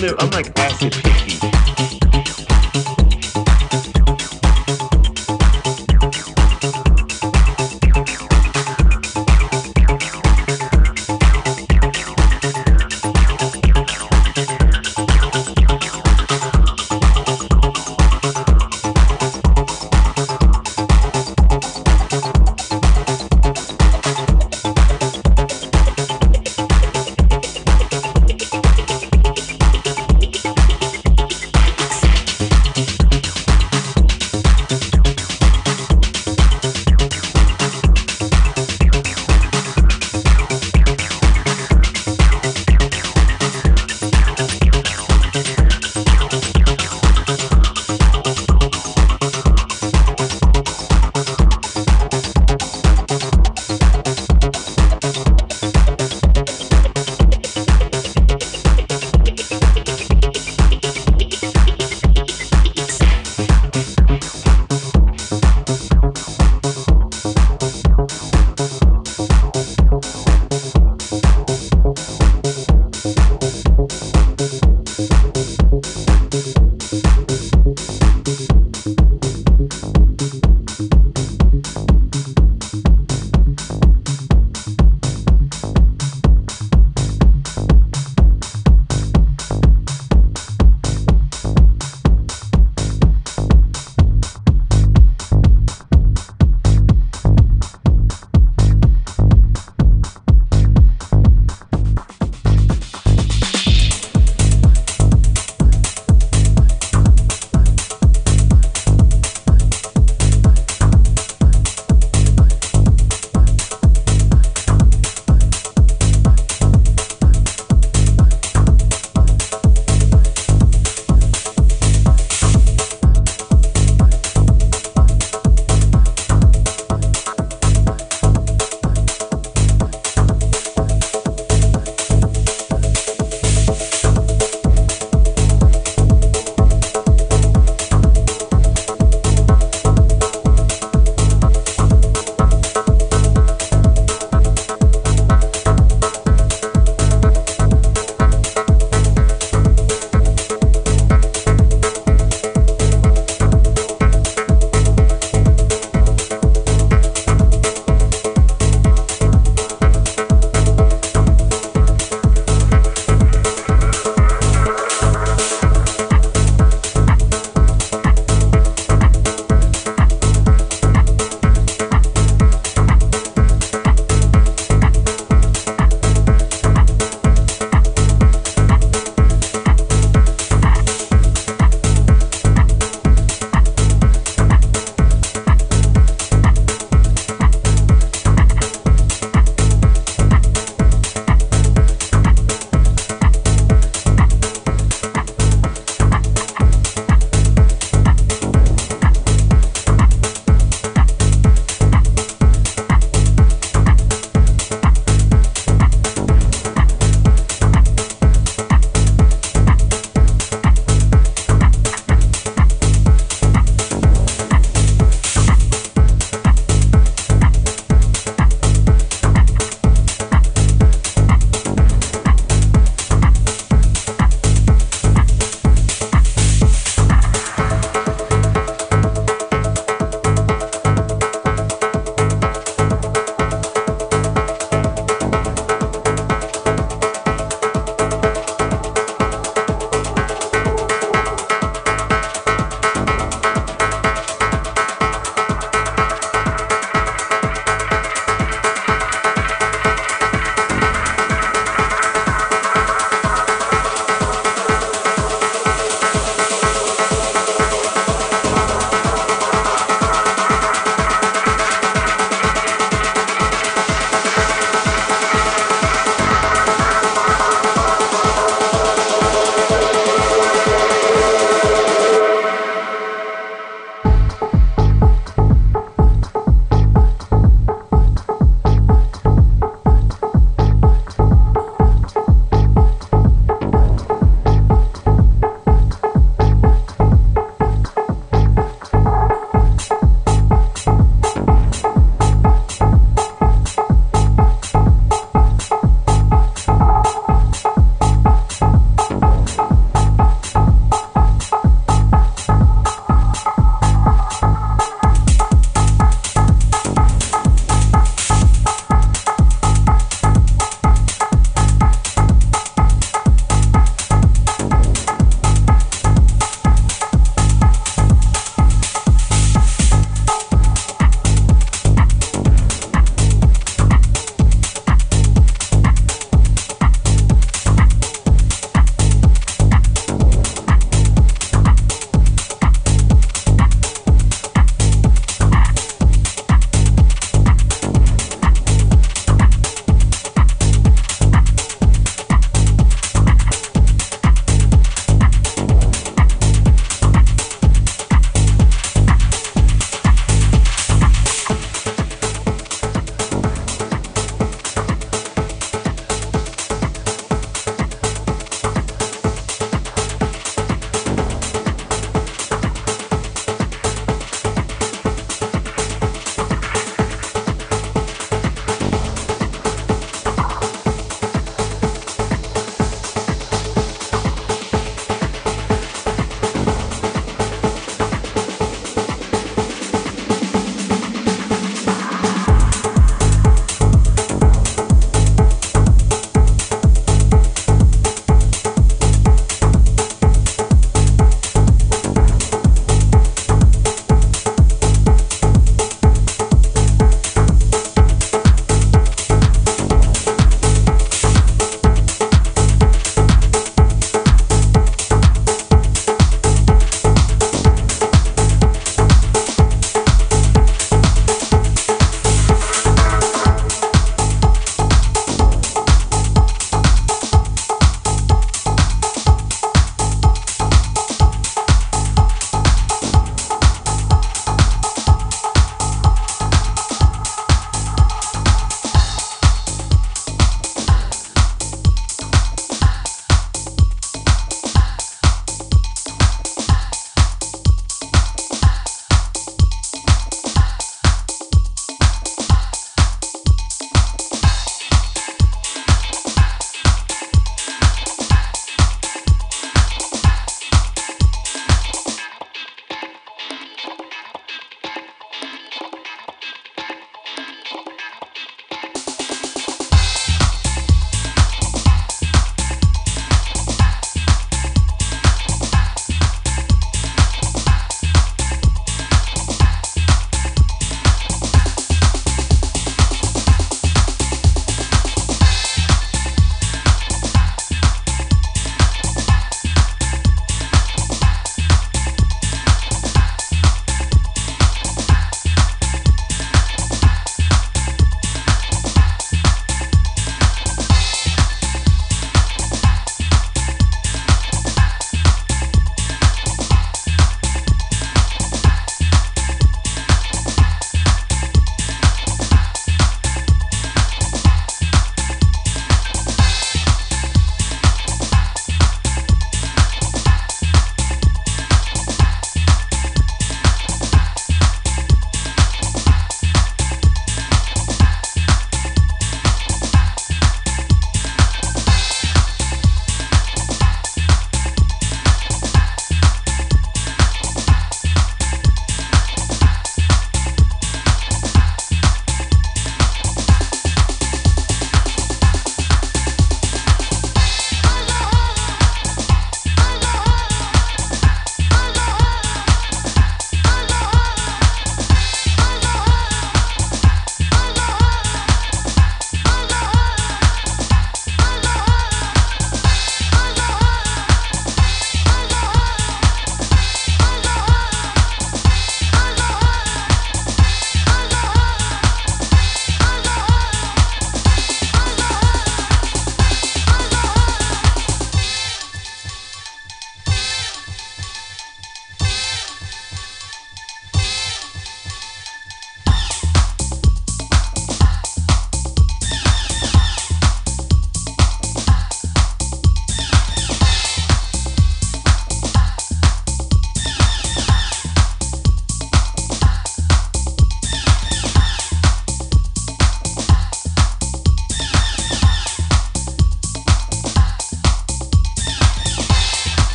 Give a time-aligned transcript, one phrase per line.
[0.00, 1.87] I'm like acid picky.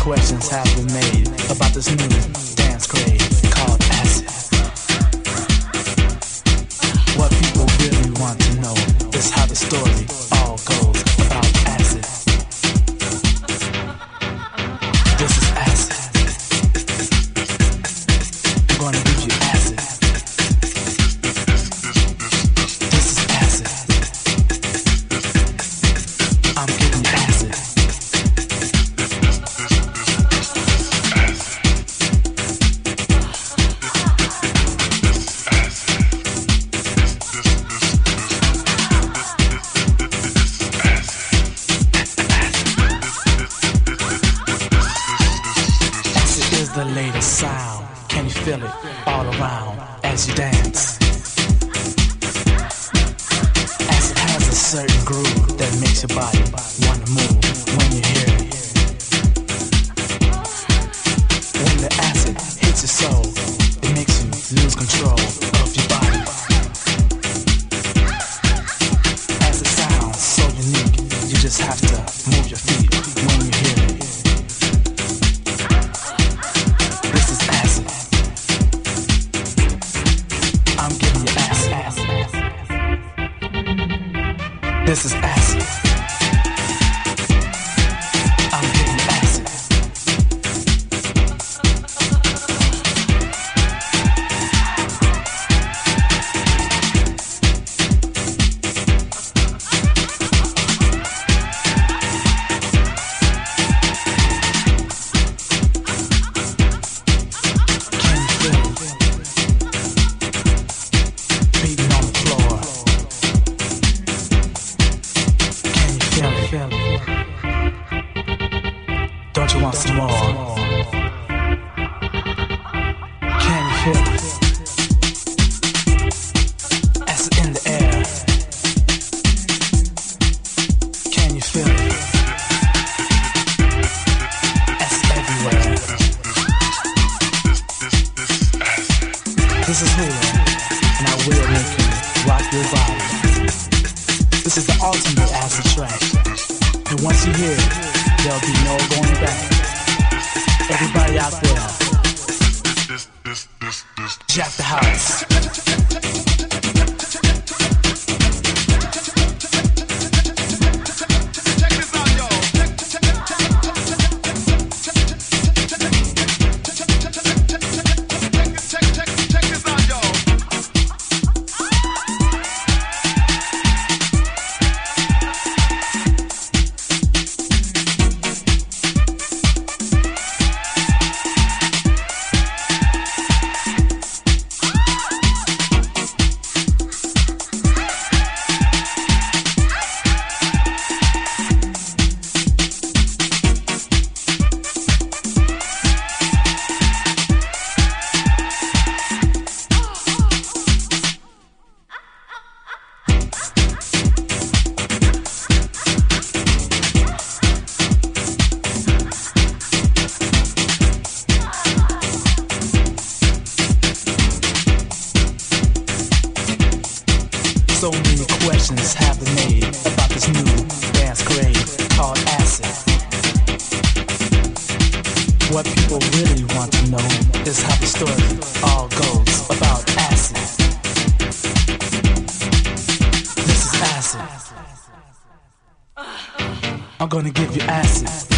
[0.00, 3.19] questions have been made about this new dance craze.
[119.58, 120.49] want some more.
[225.50, 227.06] What people really want to know
[227.44, 230.36] is how the story all goes about acid.
[233.34, 234.20] This is acid.
[237.00, 238.29] I'm gonna give you acid.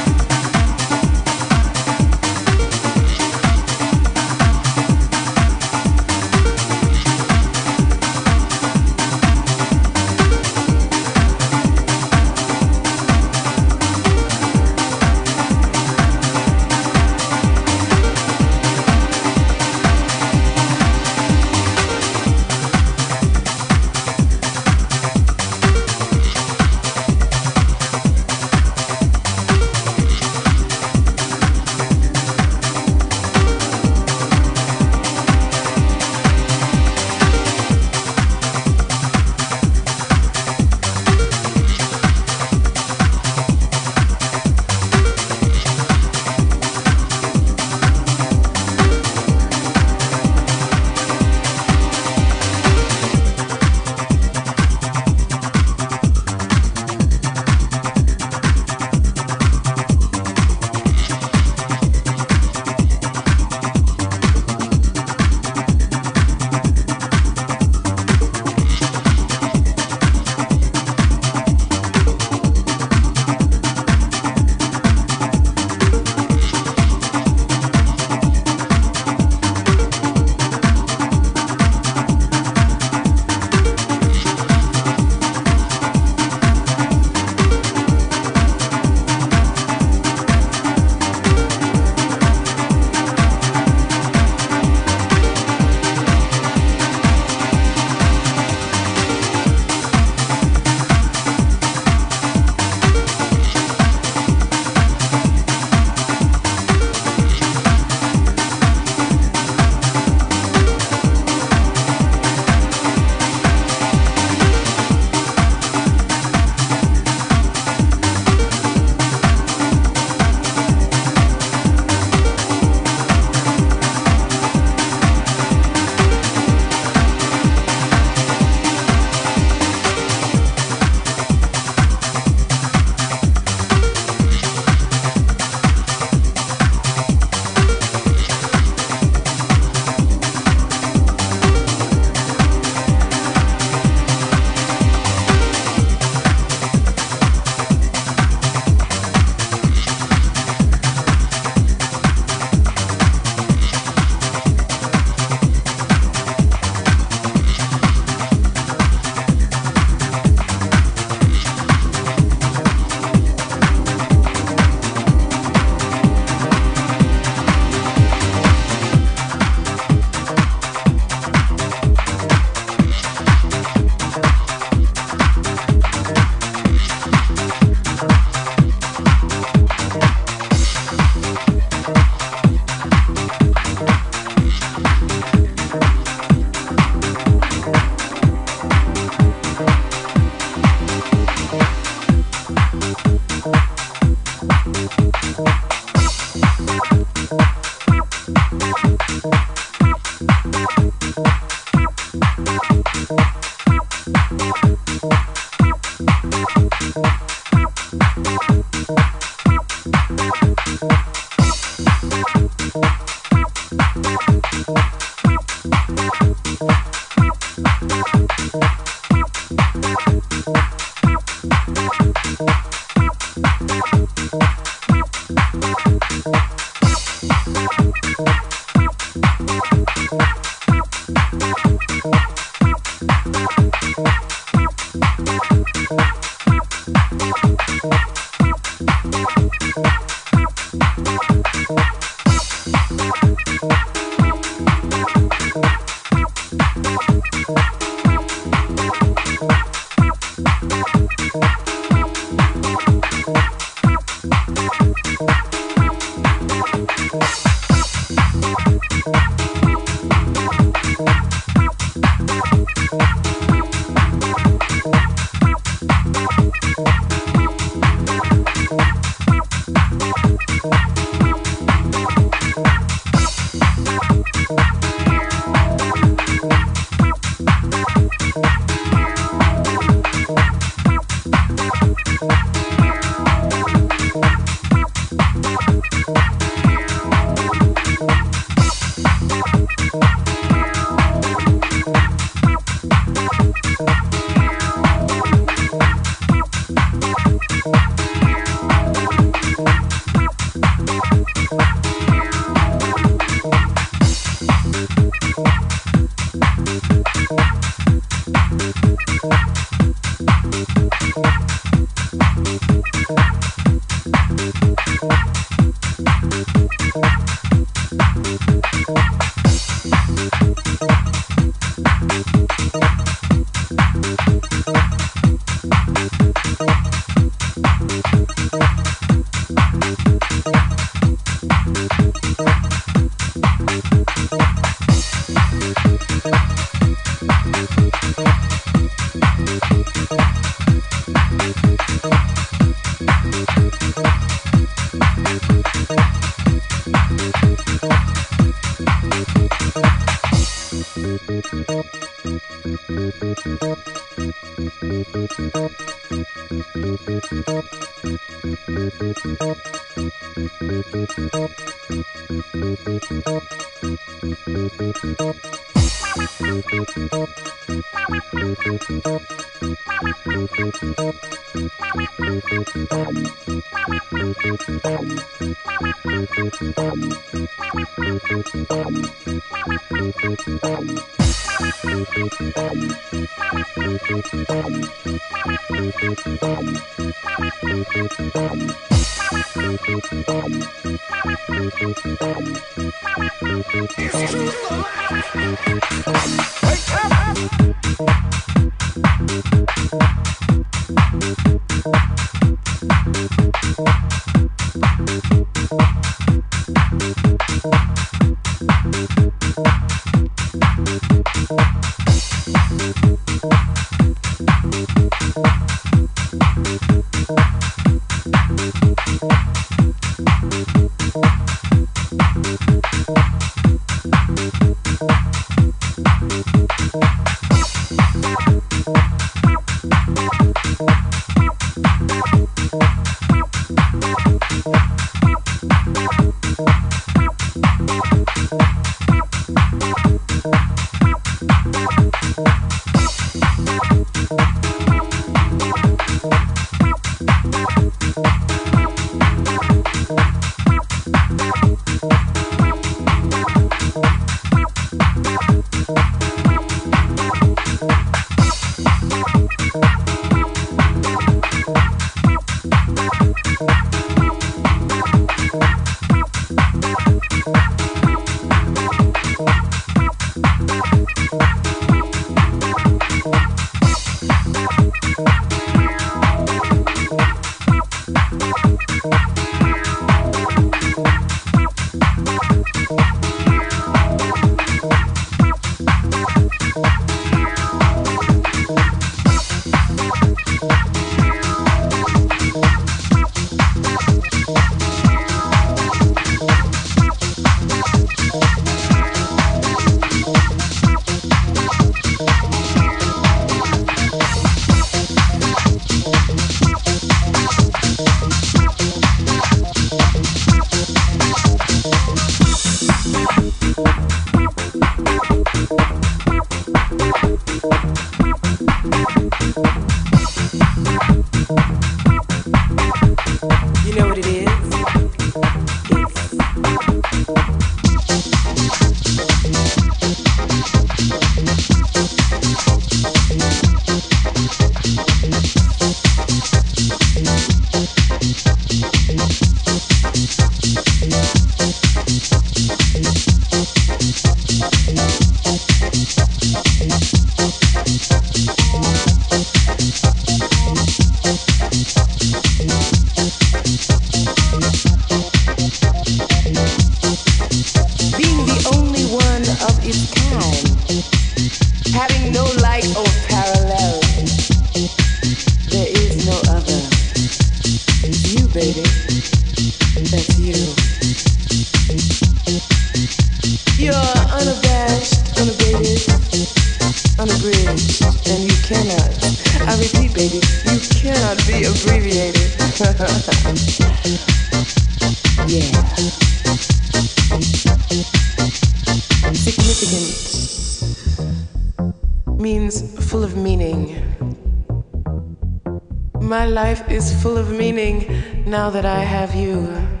[598.51, 600.00] Now that I have you.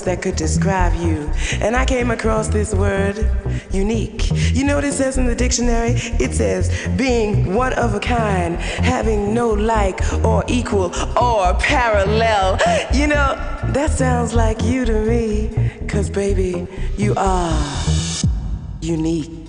[0.00, 1.30] words that could describe you.
[1.60, 3.16] And I came across this word,
[3.72, 4.30] unique.
[4.52, 5.92] You know what it says in the dictionary?
[6.18, 12.58] It says being one of a kind, having no like or equal or parallel.
[12.92, 13.34] You know,
[13.72, 15.50] that sounds like you to me,
[15.88, 17.52] cause baby, you are
[18.80, 19.39] unique.